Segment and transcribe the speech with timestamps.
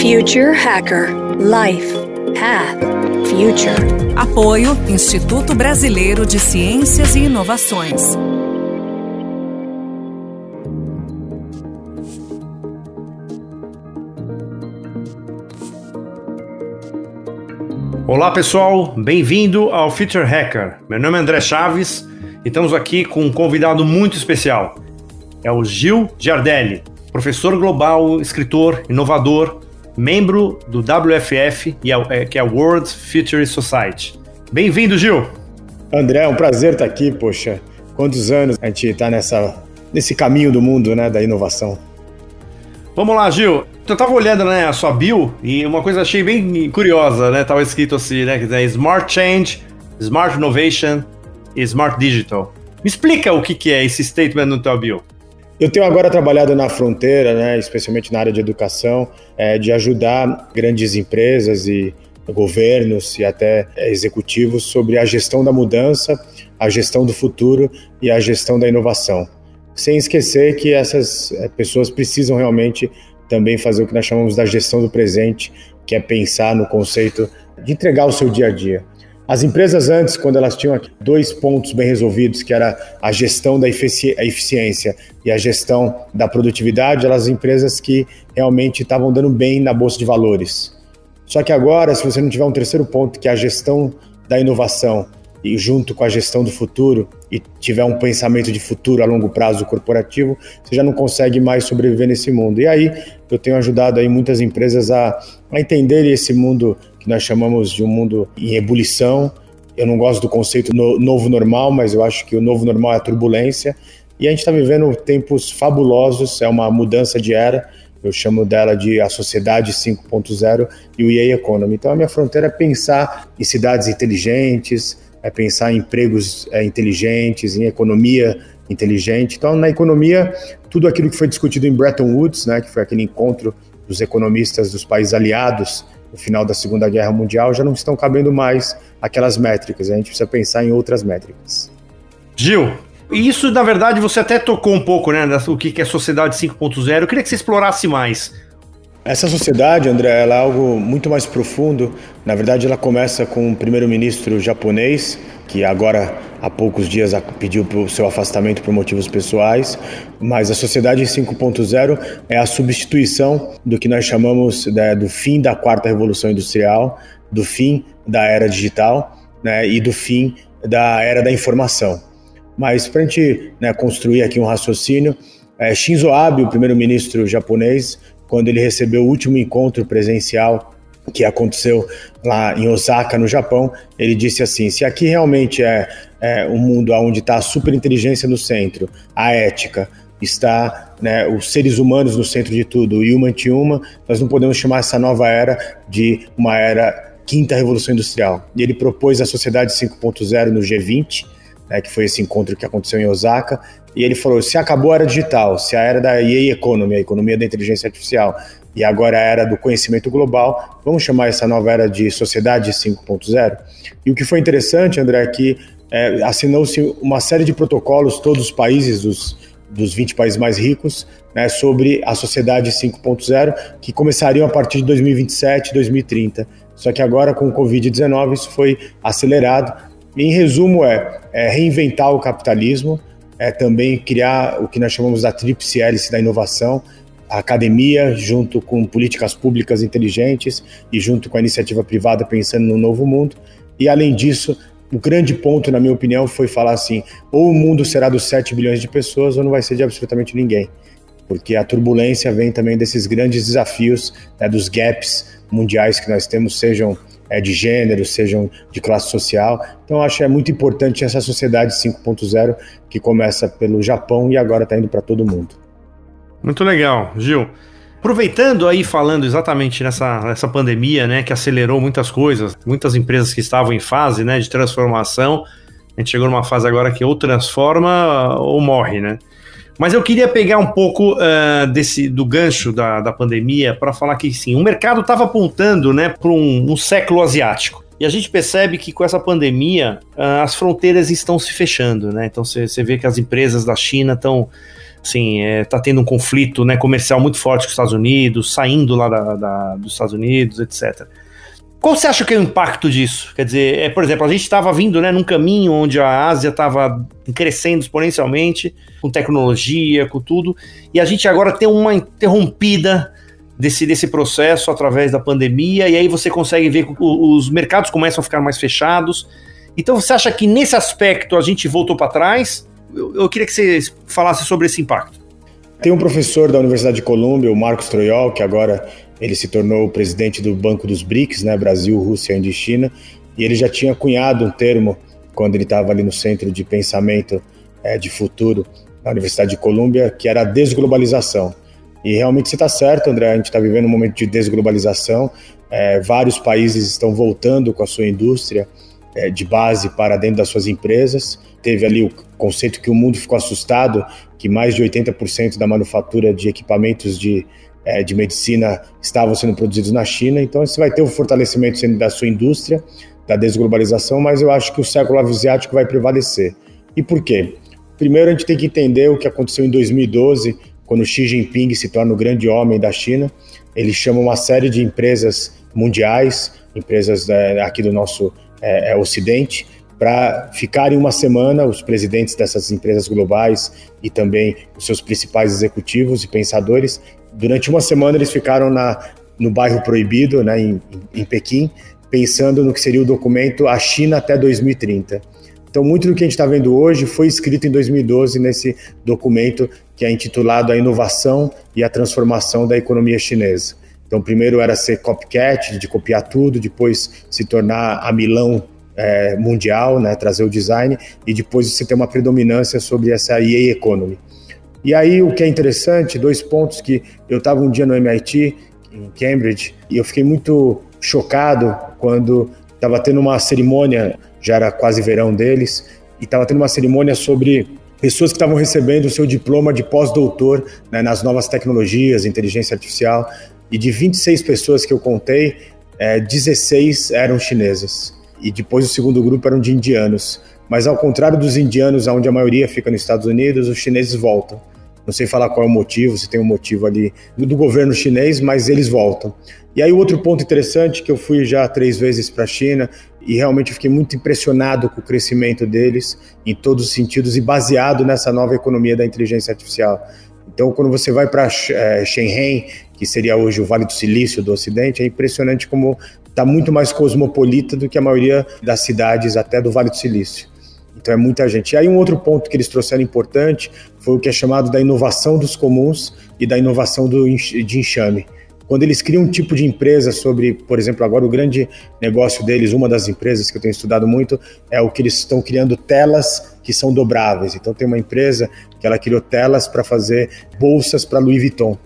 [0.00, 1.92] Future Hacker Life
[2.34, 2.80] Path
[3.28, 4.16] Future.
[4.16, 8.16] Apoio Instituto Brasileiro de Ciências e Inovações.
[18.06, 20.78] Olá pessoal, bem-vindo ao Future Hacker.
[20.88, 22.08] Meu nome é André Chaves
[22.42, 24.76] e estamos aqui com um convidado muito especial.
[25.44, 26.82] É o Gil Giardelli,
[27.12, 29.60] professor global, escritor, inovador,
[30.00, 31.76] membro do WFF,
[32.08, 34.18] é, que é o World Future Society.
[34.50, 35.26] Bem-vindo, Gil!
[35.92, 37.60] André, é um prazer estar aqui, poxa.
[37.96, 39.62] Quantos anos a gente está nessa,
[39.92, 41.78] nesse caminho do mundo, né, da inovação.
[42.96, 43.66] Vamos lá, Gil.
[43.86, 47.44] Eu estava olhando né, a sua bio e uma coisa achei bem curiosa, né?
[47.44, 48.38] Tava escrito assim, né?
[48.38, 49.62] Que é Smart Change,
[49.98, 51.02] Smart Innovation
[51.54, 52.54] e Smart Digital.
[52.82, 55.02] Me explica o que, que é esse statement no teu bio.
[55.60, 59.06] Eu tenho agora trabalhado na fronteira, né, especialmente na área de educação,
[59.36, 61.94] é, de ajudar grandes empresas e
[62.32, 66.18] governos e até executivos sobre a gestão da mudança,
[66.58, 67.70] a gestão do futuro
[68.00, 69.28] e a gestão da inovação.
[69.74, 72.90] Sem esquecer que essas é, pessoas precisam realmente
[73.28, 75.52] também fazer o que nós chamamos da gestão do presente,
[75.86, 77.28] que é pensar no conceito
[77.62, 78.82] de entregar o seu dia a dia.
[79.30, 83.68] As empresas antes, quando elas tinham dois pontos bem resolvidos, que era a gestão da
[83.68, 89.96] eficiência e a gestão da produtividade, elas empresas que realmente estavam dando bem na bolsa
[89.96, 90.76] de valores.
[91.26, 93.94] Só que agora, se você não tiver um terceiro ponto, que é a gestão
[94.28, 95.06] da inovação
[95.44, 99.28] e junto com a gestão do futuro e tiver um pensamento de futuro a longo
[99.28, 102.60] prazo corporativo, você já não consegue mais sobreviver nesse mundo.
[102.60, 102.92] E aí
[103.30, 105.16] eu tenho ajudado aí muitas empresas a,
[105.52, 109.32] a entenderem esse mundo que nós chamamos de um mundo em ebulição.
[109.76, 112.92] Eu não gosto do conceito no, novo normal, mas eu acho que o novo normal
[112.92, 113.74] é a turbulência.
[114.20, 117.68] E a gente está vivendo tempos fabulosos, é uma mudança de era.
[118.04, 121.74] Eu chamo dela de a sociedade 5.0 e o EA Economy.
[121.74, 127.56] Então a minha fronteira é pensar em cidades inteligentes, é pensar em empregos é, inteligentes,
[127.56, 128.38] em economia
[128.68, 129.36] inteligente.
[129.38, 130.34] Então na economia,
[130.68, 133.54] tudo aquilo que foi discutido em Bretton Woods, né, que foi aquele encontro
[133.88, 138.32] dos economistas dos países aliados no final da Segunda Guerra Mundial, já não estão cabendo
[138.32, 139.90] mais aquelas métricas.
[139.90, 141.70] A gente precisa pensar em outras métricas.
[142.36, 142.72] Gil,
[143.10, 147.02] isso na verdade você até tocou um pouco, né, o que é sociedade 5.0.
[147.02, 148.34] Eu queria que você explorasse mais.
[149.02, 151.94] Essa sociedade, André, ela é algo muito mais profundo.
[152.24, 155.18] Na verdade, ela começa com o primeiro-ministro japonês,
[155.48, 159.78] que agora há poucos dias pediu o seu afastamento por motivos pessoais,
[160.20, 165.56] mas a sociedade 5.0 é a substituição do que nós chamamos né, do fim da
[165.56, 167.00] quarta revolução industrial,
[167.32, 172.02] do fim da era digital né, e do fim da era da informação.
[172.56, 175.16] Mas para a gente né, construir aqui um raciocínio,
[175.60, 177.98] é, Shinzo Abe, o primeiro-ministro japonês,
[178.30, 180.72] quando ele recebeu o último encontro presencial
[181.12, 181.86] que aconteceu
[182.24, 185.88] lá em Osaka, no Japão, ele disse assim: se aqui realmente é,
[186.20, 189.88] é um mundo onde está a superinteligência no centro, a ética,
[190.22, 194.28] está né, os seres humanos no centro de tudo, o Human to Human, nós não
[194.28, 195.58] podemos chamar essa nova era
[195.88, 198.48] de uma era quinta revolução industrial.
[198.54, 201.26] E ele propôs a sociedade 5.0 no G20,
[201.68, 203.60] né, que foi esse encontro que aconteceu em Osaka,
[203.94, 207.00] e ele falou: se acabou a era digital, se a era da EA Economy, a
[207.00, 208.36] economia da inteligência artificial,
[208.74, 213.58] e agora a era do conhecimento global, vamos chamar essa nova era de sociedade 5.0?
[214.06, 215.58] E o que foi interessante, André, é que
[215.90, 219.36] é, assinou-se uma série de protocolos, todos os países dos,
[219.70, 224.84] dos 20 países mais ricos, né, sobre a sociedade 5.0, que começariam a partir de
[224.84, 226.46] 2027, 2030.
[226.74, 229.90] Só que agora, com o Covid-19, isso foi acelerado.
[230.16, 233.00] Em resumo, é, é reinventar o capitalismo,
[233.40, 236.82] é também criar o que nós chamamos da tríplice hélice da inovação,
[237.26, 240.62] a academia, junto com políticas públicas inteligentes
[240.92, 243.36] e junto com a iniciativa privada pensando no novo mundo.
[243.78, 244.58] E além disso,
[244.92, 247.02] o grande ponto, na minha opinião, foi falar assim:
[247.32, 250.36] ou o mundo será dos 7 bilhões de pessoas, ou não vai ser de absolutamente
[250.36, 250.68] ninguém.
[251.26, 256.58] Porque a turbulência vem também desses grandes desafios, né, dos gaps mundiais que nós temos,
[256.58, 256.98] sejam
[257.30, 259.64] é, de gênero, sejam de classe social.
[259.84, 262.56] Então, acho que é muito importante essa sociedade 5.0
[262.90, 265.54] que começa pelo Japão e agora está indo para todo mundo.
[266.42, 267.48] Muito legal, Gil.
[267.98, 273.40] Aproveitando aí, falando exatamente nessa, nessa pandemia, né, que acelerou muitas coisas, muitas empresas que
[273.40, 275.44] estavam em fase, né, de transformação,
[275.96, 279.18] a gente chegou numa fase agora que ou transforma ou morre, né?
[279.80, 284.14] Mas eu queria pegar um pouco uh, desse do gancho da, da pandemia para falar
[284.16, 287.82] que sim, o mercado estava apontando, né, para um, um século asiático.
[287.98, 292.26] E a gente percebe que com essa pandemia uh, as fronteiras estão se fechando, né?
[292.26, 294.50] Então você vê que as empresas da China estão
[295.02, 299.08] Assim, é, tendo um conflito né, comercial muito forte com os Estados Unidos, saindo lá
[299.08, 301.08] da, da, dos Estados Unidos, etc.
[301.80, 303.32] Qual você acha que é o impacto disso?
[303.34, 306.50] Quer dizer, é, por exemplo, a gente estava vindo né, num caminho onde a Ásia
[306.50, 310.54] estava crescendo exponencialmente, com tecnologia, com tudo,
[310.92, 313.10] e a gente agora tem uma interrompida
[313.58, 318.20] desse, desse processo através da pandemia, e aí você consegue ver que os mercados começam
[318.20, 319.26] a ficar mais fechados.
[319.74, 322.68] Então você acha que nesse aspecto a gente voltou para trás?
[322.94, 325.18] Eu, eu queria que você falasse sobre esse impacto.
[325.80, 328.86] Tem um professor da Universidade de Colômbia, o Marcos Troiol, que agora
[329.20, 332.90] ele se tornou o presidente do Banco dos BRICS, né, Brasil, Rússia, Índia e China,
[333.36, 334.96] e ele já tinha cunhado um termo
[335.34, 337.42] quando ele estava ali no centro de pensamento
[337.82, 338.66] é, de futuro
[339.04, 341.54] na Universidade de Colômbia, que era a desglobalização.
[342.04, 345.30] E realmente você está certo, André, a gente está vivendo um momento de desglobalização,
[345.70, 348.66] é, vários países estão voltando com a sua indústria
[349.14, 351.38] é, de base para dentro das suas empresas.
[351.62, 354.04] Teve ali o conceito que o mundo ficou assustado,
[354.38, 357.46] que mais de 80% da manufatura de equipamentos de
[357.84, 360.40] é, de medicina estavam sendo produzidos na China.
[360.40, 362.82] Então, você vai ter o fortalecimento da sua indústria,
[363.26, 366.54] da desglobalização, mas eu acho que o século asiático vai prevalecer.
[366.96, 367.54] E por quê?
[367.96, 370.56] Primeiro, a gente tem que entender o que aconteceu em 2012,
[370.86, 373.30] quando Xi Jinping se torna o grande homem da China.
[373.76, 379.66] Ele chama uma série de empresas mundiais, empresas é, aqui do nosso é, é Ocidente,
[379.98, 383.70] para ficarem uma semana, os presidentes dessas empresas globais
[384.02, 387.00] e também os seus principais executivos e pensadores,
[387.40, 388.98] Durante uma semana eles ficaram na,
[389.38, 390.80] no bairro proibido, né, em,
[391.14, 391.70] em Pequim,
[392.10, 395.22] pensando no que seria o documento A China até 2030.
[395.70, 399.70] Então, muito do que a gente está vendo hoje foi escrito em 2012 nesse documento
[399.96, 403.76] que é intitulado A Inovação e a Transformação da Economia Chinesa.
[404.06, 408.64] Então, primeiro era ser copycat, de copiar tudo, depois se tornar a Milão
[408.96, 413.70] é, mundial, né, trazer o design, e depois você ter uma predominância sobre essa EA
[413.70, 414.18] Economy.
[414.84, 418.56] E aí o que é interessante, dois pontos que eu estava um dia no MIT
[418.92, 425.02] em Cambridge e eu fiquei muito chocado quando estava tendo uma cerimônia, já era quase
[425.02, 425.86] verão deles,
[426.18, 427.66] e estava tendo uma cerimônia sobre
[428.00, 433.28] pessoas que estavam recebendo o seu diploma de pós-doutor né, nas novas tecnologias, inteligência artificial,
[433.70, 435.56] e de 26 pessoas que eu contei,
[435.98, 438.14] é, 16 eram chinesas.
[438.40, 440.40] E depois o segundo grupo eram de indianos.
[440.68, 444.60] Mas ao contrário dos indianos, onde a maioria fica nos Estados Unidos, os chineses voltam.
[445.10, 448.40] Não sei falar qual é o motivo, se tem um motivo ali do governo chinês,
[448.40, 449.34] mas eles voltam.
[449.74, 452.88] E aí, outro ponto interessante, que eu fui já três vezes para a China
[453.20, 456.16] e realmente fiquei muito impressionado com o crescimento deles
[456.46, 460.00] em todos os sentidos e baseado nessa nova economia da inteligência artificial.
[460.54, 462.66] Então, quando você vai para é, Shenzhen,
[462.96, 465.98] que seria hoje o Vale do Silício do Ocidente, é impressionante como
[466.28, 470.48] está muito mais cosmopolita do que a maioria das cidades até do Vale do Silício.
[471.00, 471.72] Então é muita gente.
[471.72, 474.80] E aí um outro ponto que eles trouxeram importante foi o que é chamado da
[474.80, 478.26] inovação dos comuns e da inovação do, de enxame.
[478.66, 481.68] Quando eles criam um tipo de empresa sobre, por exemplo, agora o grande
[482.00, 484.38] negócio deles, uma das empresas que eu tenho estudado muito,
[484.70, 487.56] é o que eles estão criando telas que são dobráveis.
[487.56, 488.48] Então tem uma empresa
[488.78, 490.30] que ela criou telas para fazer
[490.60, 491.76] bolsas para Louis Vuitton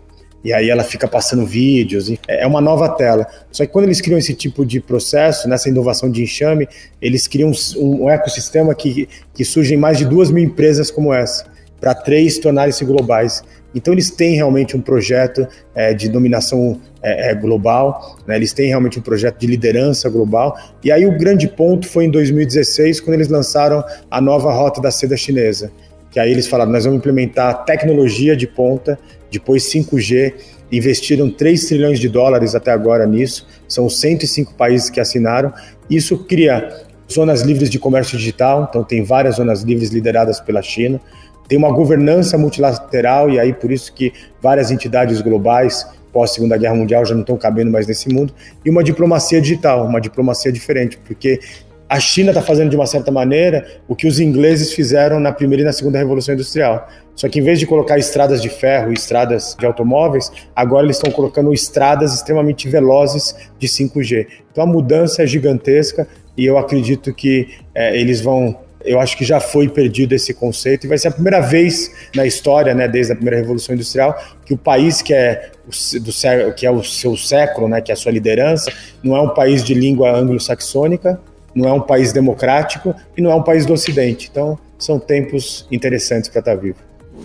[0.45, 3.27] e aí ela fica passando vídeos, é uma nova tela.
[3.51, 6.69] Só que quando eles criam esse tipo de processo, nessa inovação de enxame,
[7.01, 11.47] eles criam um, um ecossistema que, que surgem mais de duas mil empresas como essa,
[11.81, 13.43] para três tornarem-se globais.
[13.75, 18.37] Então eles têm realmente um projeto é, de dominação é, é, global, né?
[18.37, 20.57] eles têm realmente um projeto de liderança global.
[20.83, 24.91] E aí o grande ponto foi em 2016, quando eles lançaram a nova rota da
[24.91, 25.73] seda chinesa,
[26.15, 28.97] que aí eles falaram, nós vamos implementar tecnologia de ponta
[29.33, 30.33] depois 5G,
[30.71, 35.53] investiram 3 trilhões de dólares até agora nisso, são 105 países que assinaram.
[35.91, 41.01] Isso cria zonas livres de comércio digital, então tem várias zonas livres lideradas pela China.
[41.49, 46.77] Tem uma governança multilateral e aí por isso que várias entidades globais pós Segunda Guerra
[46.77, 48.33] Mundial já não estão cabendo mais nesse mundo
[48.65, 51.41] e uma diplomacia digital, uma diplomacia diferente, porque
[51.89, 55.63] a China está fazendo de uma certa maneira o que os ingleses fizeram na primeira
[55.63, 56.89] e na segunda revolução industrial.
[57.15, 60.97] Só que em vez de colocar estradas de ferro e estradas de automóveis, agora eles
[60.97, 64.27] estão colocando estradas extremamente velozes de 5G.
[64.51, 68.59] Então a mudança é gigantesca e eu acredito que é, eles vão.
[68.85, 72.27] Eu acho que já foi perdido esse conceito e vai ser a primeira vez na
[72.27, 74.15] história, né, desde a primeira revolução industrial,
[74.45, 77.95] que o país que é o, do, que é o seu século, né, que é
[77.95, 78.71] a sua liderança,
[79.03, 81.19] não é um país de língua anglo-saxônica,
[81.55, 84.29] não é um país democrático e não é um país do Ocidente.
[84.31, 86.77] Então, são tempos interessantes para estar tá vivo.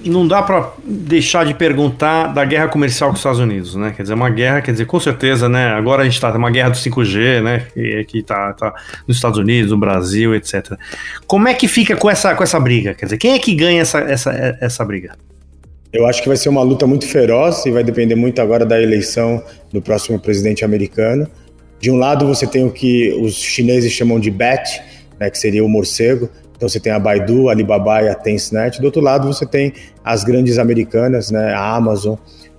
[0.05, 3.91] Não dá para deixar de perguntar da guerra comercial com os Estados Unidos, né?
[3.93, 5.69] Quer dizer, uma guerra, quer dizer, com certeza, né?
[5.69, 7.65] Agora a gente está uma guerra do 5G, né?
[7.73, 8.73] Que, que tá, tá
[9.07, 10.77] nos Estados Unidos, no Brasil, etc.
[11.27, 12.93] Como é que fica com essa, com essa briga?
[12.93, 15.15] Quer dizer, quem é que ganha essa, essa, essa briga?
[15.91, 18.79] Eu acho que vai ser uma luta muito feroz e vai depender muito agora da
[18.79, 19.43] eleição
[19.73, 21.27] do próximo presidente americano.
[21.79, 24.81] De um lado, você tem o que os chineses chamam de BAT,
[25.19, 26.29] né, que seria o morcego.
[26.55, 28.79] Então você tem a Baidu, a Alibaba e a Tencent.
[28.79, 32.15] Do outro lado, você tem as grandes americanas, né, a Amazon,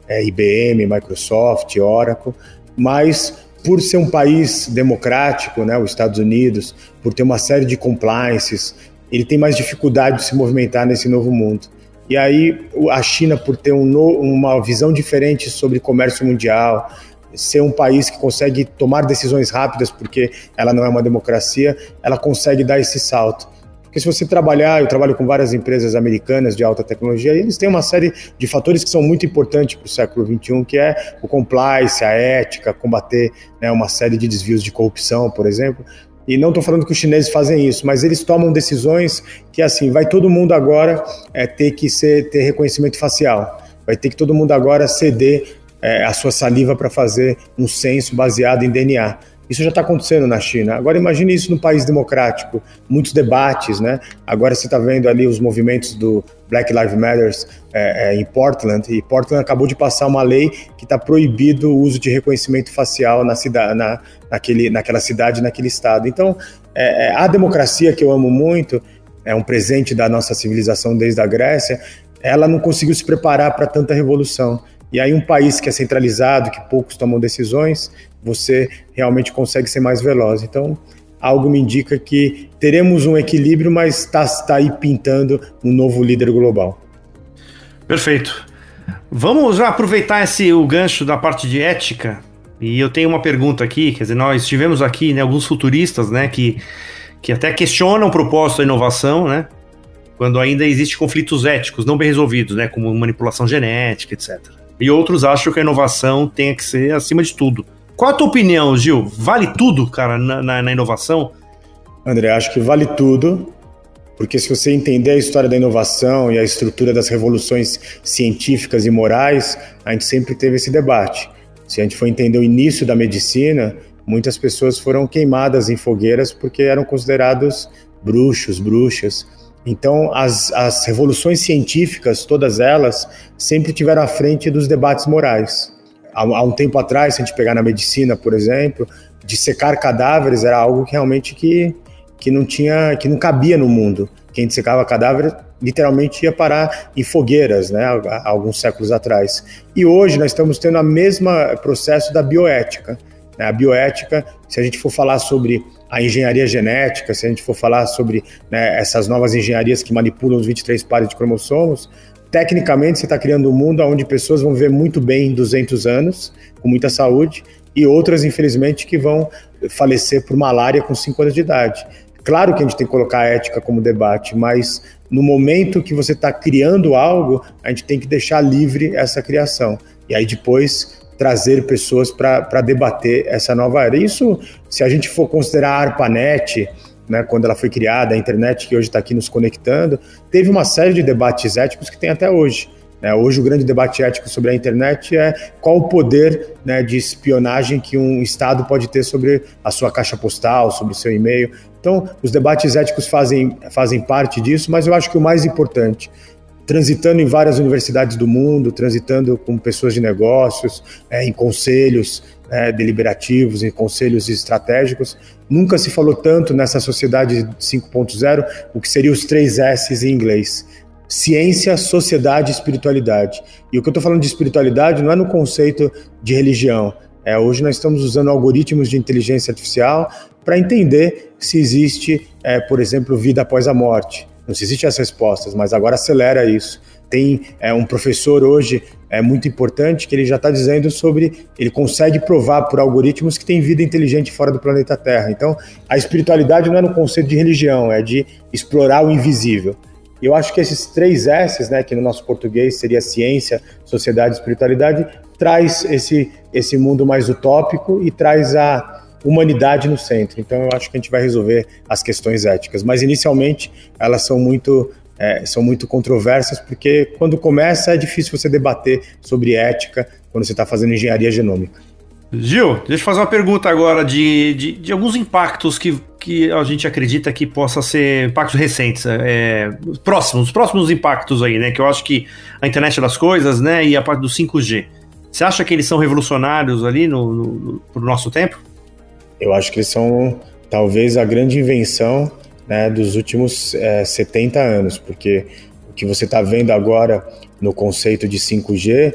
[0.09, 2.33] é, IBM, Microsoft, Oracle.
[2.75, 7.77] Mas por ser um país democrático, né, os Estados Unidos, por ter uma série de
[7.77, 8.75] compliances,
[9.13, 11.69] ele tem mais dificuldade de se movimentar nesse novo mundo.
[12.09, 12.59] E aí
[12.91, 16.91] a China, por ter um no, uma visão diferente sobre comércio mundial,
[17.35, 22.19] ser um país que consegue tomar decisões rápidas, porque ela não é uma democracia, ela
[22.19, 23.49] consegue dar esse salto.
[23.91, 27.57] Porque se você trabalhar, eu trabalho com várias empresas americanas de alta tecnologia, e eles
[27.57, 30.95] têm uma série de fatores que são muito importantes para o século XXI, que é
[31.21, 35.85] o compliance, a ética, combater né, uma série de desvios de corrupção, por exemplo.
[36.29, 39.91] E não estou falando que os chineses fazem isso, mas eles tomam decisões que assim
[39.91, 41.03] vai todo mundo agora
[41.35, 46.05] é, ter que ser, ter reconhecimento facial, vai ter que todo mundo agora ceder é,
[46.05, 49.19] a sua saliva para fazer um censo baseado em DNA.
[49.51, 50.77] Isso já está acontecendo na China.
[50.77, 53.99] Agora imagine isso num país democrático, muitos debates, né?
[54.25, 57.33] Agora você está vendo ali os movimentos do Black Lives Matter
[57.75, 61.81] é, é, em Portland e Portland acabou de passar uma lei que está proibido o
[61.81, 66.07] uso de reconhecimento facial na cidade, na, naquele, naquela cidade, naquele estado.
[66.07, 66.37] Então,
[66.73, 68.81] é, é, a democracia que eu amo muito
[69.25, 71.81] é um presente da nossa civilização desde a Grécia.
[72.23, 74.63] Ela não conseguiu se preparar para tanta revolução.
[74.93, 77.91] E aí um país que é centralizado, que poucos tomam decisões,
[78.23, 80.43] você realmente consegue ser mais veloz.
[80.43, 80.77] Então,
[81.21, 86.31] algo me indica que teremos um equilíbrio, mas está tá aí pintando um novo líder
[86.31, 86.81] global.
[87.87, 88.47] Perfeito.
[89.11, 92.21] Vamos aproveitar esse o gancho da parte de ética.
[92.61, 96.29] E eu tenho uma pergunta aqui, quer dizer, nós tivemos aqui né, alguns futuristas né,
[96.29, 96.59] que,
[97.23, 99.49] que até questionam o propósito da inovação, né?
[100.19, 102.69] Quando ainda existe conflitos éticos não bem resolvidos, né?
[102.69, 104.60] Como manipulação genética, etc.
[104.81, 107.65] E outros acham que a inovação tem que ser acima de tudo.
[107.97, 109.05] Qual a tua opinião, Gil?
[109.05, 111.33] Vale tudo, cara, na, na, na inovação?
[112.07, 113.53] André, acho que vale tudo,
[114.17, 118.91] porque se você entender a história da inovação e a estrutura das revoluções científicas e
[118.91, 121.31] morais, a gente sempre teve esse debate.
[121.69, 126.33] Se a gente for entender o início da medicina, muitas pessoas foram queimadas em fogueiras
[126.33, 127.69] porque eram considerados
[128.03, 129.27] bruxos, bruxas.
[129.65, 135.73] Então, as, as revoluções científicas, todas elas, sempre tiveram à frente dos debates morais.
[136.15, 138.87] Há, há um tempo atrás, se a gente pegar na medicina, por exemplo,
[139.25, 141.75] de secar cadáveres era algo que realmente que,
[142.19, 144.09] que não tinha, que não cabia no mundo.
[144.33, 149.45] Quem secava cadáver literalmente ia parar em fogueiras, né, há, alguns séculos atrás.
[149.77, 151.29] E hoje nós estamos tendo o mesmo
[151.63, 152.99] processo da bioética.
[153.41, 153.47] Né?
[153.47, 157.55] A bioética, se a gente for falar sobre a engenharia genética, se a gente for
[157.55, 161.89] falar sobre né, essas novas engenharias que manipulam os 23 pares de cromossomos,
[162.31, 166.35] tecnicamente você está criando um mundo onde pessoas vão viver muito bem em 200 anos,
[166.61, 167.43] com muita saúde,
[167.75, 169.31] e outras, infelizmente, que vão
[169.71, 171.87] falecer por malária com 5 anos de idade.
[172.23, 175.95] Claro que a gente tem que colocar a ética como debate, mas no momento que
[175.95, 179.79] você está criando algo, a gente tem que deixar livre essa criação.
[180.11, 183.95] E aí depois trazer pessoas para debater essa nova era.
[183.95, 186.67] Isso, se a gente for considerar a ARPANET,
[187.07, 190.01] né, quando ela foi criada, a internet que hoje está aqui nos conectando,
[190.31, 192.71] teve uma série de debates éticos que tem até hoje.
[193.03, 193.13] Né?
[193.13, 197.81] Hoje o grande debate ético sobre a internet é qual o poder né, de espionagem
[197.81, 201.51] que um Estado pode ter sobre a sua caixa postal, sobre o seu e-mail.
[201.81, 206.11] Então, os debates éticos fazem, fazem parte disso, mas eu acho que o mais importante,
[206.71, 212.71] transitando em várias universidades do mundo, transitando com pessoas de negócios, é, em conselhos é,
[212.71, 215.19] deliberativos, em conselhos estratégicos,
[215.51, 220.65] Nunca se falou tanto nessa sociedade 5.0 o que seriam os três S's em inglês:
[221.09, 223.43] ciência, sociedade e espiritualidade.
[223.73, 225.91] E o que eu estou falando de espiritualidade não é no conceito
[226.23, 226.95] de religião.
[227.25, 230.09] É, hoje nós estamos usando algoritmos de inteligência artificial
[230.45, 234.30] para entender se existe, é, por exemplo, vida após a morte.
[234.47, 236.81] Não se existem as respostas, mas agora acelera isso.
[237.09, 241.69] Tem é, um professor hoje é muito importante que ele já está dizendo sobre ele
[241.69, 245.31] consegue provar por algoritmos que tem vida inteligente fora do planeta Terra.
[245.31, 245.57] Então,
[245.89, 249.75] a espiritualidade não é no conceito de religião, é de explorar o invisível.
[250.23, 254.35] E eu acho que esses três S's, né, que no nosso português seria ciência, sociedade
[254.35, 255.07] e espiritualidade,
[255.39, 260.41] traz esse, esse mundo mais utópico e traz a humanidade no centro.
[260.41, 262.83] Então eu acho que a gente vai resolver as questões éticas.
[262.83, 268.49] Mas inicialmente elas são muito é, são muito controversas, porque quando começa é difícil você
[268.49, 271.81] debater sobre ética quando você está fazendo engenharia genômica.
[272.33, 276.63] Gil, deixa eu fazer uma pergunta agora de, de, de alguns impactos que, que a
[276.63, 281.73] gente acredita que possa ser impactos recentes, é, próximos, próximos impactos aí, né?
[281.73, 282.27] Que eu acho que
[282.63, 284.87] a internet das coisas, né, e a parte do 5G.
[285.31, 288.61] Você acha que eles são revolucionários ali no, no, no pro nosso tempo?
[289.41, 292.31] Eu acho que eles são talvez a grande invenção
[292.69, 295.47] né, dos últimos é, 70 anos, porque
[295.89, 297.27] o que você está vendo agora
[297.61, 299.15] no conceito de 5G,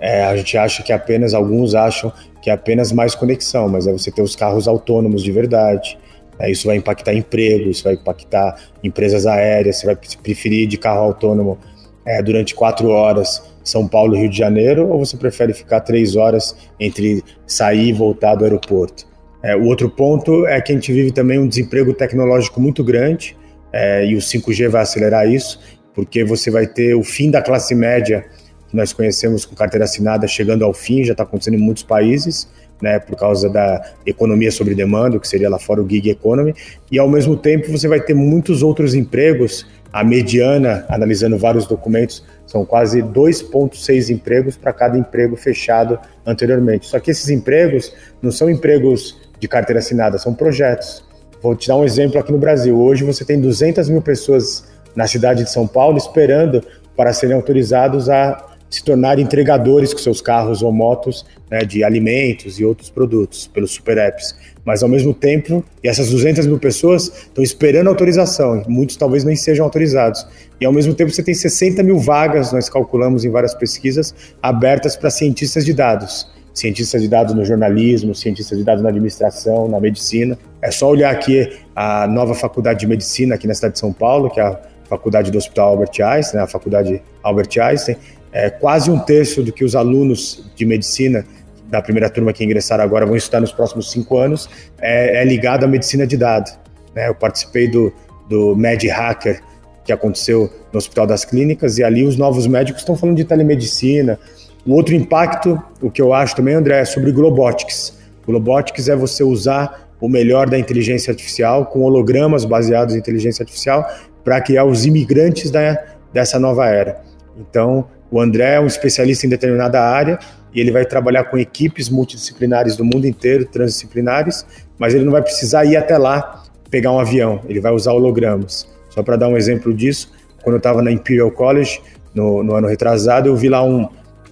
[0.00, 3.92] é, a gente acha que apenas, alguns acham que é apenas mais conexão, mas é
[3.92, 5.98] você ter os carros autônomos de verdade.
[6.38, 11.00] É, isso vai impactar emprego, isso vai impactar empresas aéreas, você vai preferir de carro
[11.00, 11.58] autônomo
[12.04, 16.56] é, durante quatro horas São Paulo Rio de Janeiro, ou você prefere ficar três horas
[16.78, 19.06] entre sair e voltar do aeroporto?
[19.46, 23.36] É, o outro ponto é que a gente vive também um desemprego tecnológico muito grande,
[23.72, 25.60] é, e o 5G vai acelerar isso,
[25.94, 28.24] porque você vai ter o fim da classe média
[28.68, 32.50] que nós conhecemos com carteira assinada chegando ao fim, já está acontecendo em muitos países,
[32.82, 36.52] né, por causa da economia sobre demanda, que seria lá fora o gig economy,
[36.90, 39.64] e ao mesmo tempo você vai ter muitos outros empregos.
[39.92, 46.86] A mediana, analisando vários documentos, são quase 2,6 empregos para cada emprego fechado anteriormente.
[46.86, 51.04] Só que esses empregos não são empregos de carteira assinada, são projetos.
[51.42, 52.78] Vou te dar um exemplo aqui no Brasil.
[52.78, 54.64] Hoje você tem 200 mil pessoas
[54.94, 56.62] na cidade de São Paulo esperando
[56.96, 62.58] para serem autorizados a se tornar entregadores com seus carros ou motos né, de alimentos
[62.58, 64.34] e outros produtos pelos super apps.
[64.64, 69.64] Mas ao mesmo tempo, essas 200 mil pessoas estão esperando autorização, muitos talvez nem sejam
[69.64, 70.26] autorizados.
[70.60, 74.96] E ao mesmo tempo você tem 60 mil vagas, nós calculamos em várias pesquisas, abertas
[74.96, 76.26] para cientistas de dados.
[76.56, 80.38] Cientistas de dados no jornalismo, cientistas de dados na administração, na medicina.
[80.62, 84.30] É só olhar aqui a nova faculdade de medicina aqui na cidade de São Paulo,
[84.30, 84.58] que é a
[84.88, 87.96] faculdade do Hospital Albert Einstein, né, a faculdade Albert Einstein,
[88.32, 91.26] é, quase um terço do que os alunos de medicina
[91.68, 94.48] da primeira turma que ingressaram agora vão estudar nos próximos cinco anos
[94.78, 96.58] é, é ligado à medicina de dados.
[96.94, 97.08] Né?
[97.08, 97.92] Eu participei do,
[98.30, 99.42] do Med Hacker
[99.84, 104.18] que aconteceu no Hospital das Clínicas e ali os novos médicos estão falando de telemedicina.
[104.66, 107.96] Um outro impacto, o que eu acho também, André, é sobre Globotics.
[108.26, 113.86] Globotics é você usar o melhor da inteligência artificial com hologramas baseados em inteligência artificial
[114.24, 115.80] para criar os imigrantes da,
[116.12, 117.00] dessa nova era.
[117.38, 120.18] Então, o André é um especialista em determinada área
[120.52, 124.44] e ele vai trabalhar com equipes multidisciplinares do mundo inteiro, transdisciplinares,
[124.78, 128.68] mas ele não vai precisar ir até lá pegar um avião, ele vai usar hologramas.
[128.90, 130.10] Só para dar um exemplo disso,
[130.42, 131.80] quando eu estava na Imperial College,
[132.14, 133.88] no, no, ano retrasado, eu vi lá um,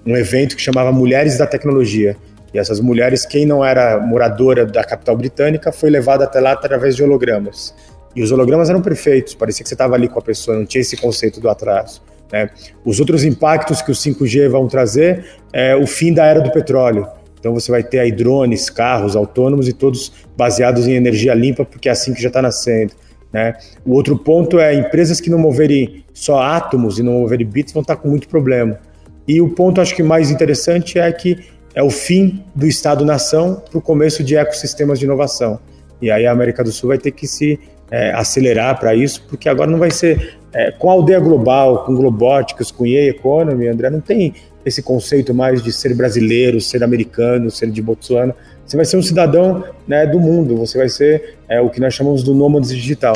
[0.07, 2.17] um evento que chamava Mulheres da Tecnologia.
[2.53, 6.95] E essas mulheres, quem não era moradora da capital britânica, foi levada até lá através
[6.95, 7.75] de hologramas.
[8.15, 10.81] E os hologramas eram perfeitos, parecia que você estava ali com a pessoa, não tinha
[10.81, 12.01] esse conceito do atraso.
[12.33, 12.49] Né?
[12.85, 17.09] Os outros impactos que o 5G vão trazer é o fim da era do petróleo.
[17.39, 21.89] Então você vai ter aí drones, carros autônomos e todos baseados em energia limpa, porque
[21.89, 22.95] é assim que já está nascendo.
[23.33, 23.55] Né?
[23.85, 27.83] O outro ponto é empresas que não moverem só átomos e não moverem bits vão
[27.83, 28.79] estar tá com muito problema.
[29.27, 31.39] E o ponto acho que mais interessante é que
[31.75, 35.59] é o fim do Estado-nação para o começo de ecossistemas de inovação.
[36.01, 37.59] E aí a América do Sul vai ter que se
[37.91, 41.95] é, acelerar para isso, porque agora não vai ser é, com a aldeia global, com
[41.95, 44.35] globóticas, com EA Economy, André, não tem
[44.65, 48.35] esse conceito mais de ser brasileiro, ser americano, ser de Botsuana.
[48.65, 51.93] Você vai ser um cidadão né, do mundo, você vai ser é, o que nós
[51.93, 53.15] chamamos do nômade digital.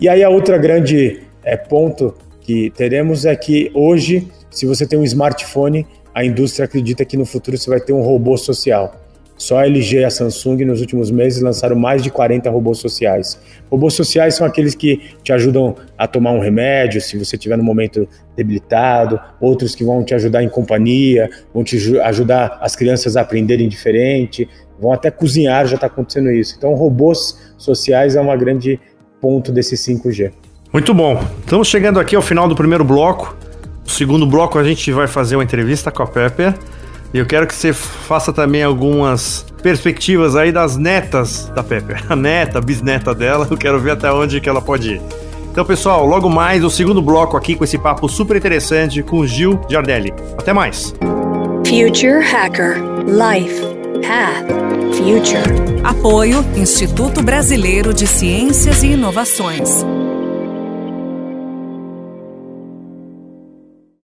[0.00, 4.98] E aí a outra grande é, ponto que teremos é que hoje, se você tem
[4.98, 8.94] um smartphone, a indústria acredita que no futuro você vai ter um robô social.
[9.38, 13.40] Só a LG e a Samsung nos últimos meses lançaram mais de 40 robôs sociais.
[13.70, 17.62] Robôs sociais são aqueles que te ajudam a tomar um remédio se você estiver no
[17.62, 23.20] momento debilitado, outros que vão te ajudar em companhia, vão te ajudar as crianças a
[23.20, 24.48] aprenderem diferente,
[24.80, 26.56] vão até cozinhar, já está acontecendo isso.
[26.58, 28.80] Então, robôs sociais é uma grande
[29.20, 30.32] ponto desse 5G.
[30.72, 31.22] Muito bom.
[31.40, 33.37] Estamos chegando aqui ao final do primeiro bloco.
[33.88, 36.54] No segundo bloco, a gente vai fazer uma entrevista com a Pepper.
[37.12, 42.04] E eu quero que você faça também algumas perspectivas aí das netas da Pepper.
[42.06, 45.02] A neta, a bisneta dela, eu quero ver até onde que ela pode ir.
[45.50, 49.58] Então, pessoal, logo mais o segundo bloco aqui com esse papo super interessante com Gil
[49.70, 50.12] Giardelli.
[50.36, 50.94] Até mais.
[51.66, 53.62] Future Hacker Life
[54.06, 54.48] Path
[54.94, 55.82] Future.
[55.82, 59.82] Apoio Instituto Brasileiro de Ciências e Inovações.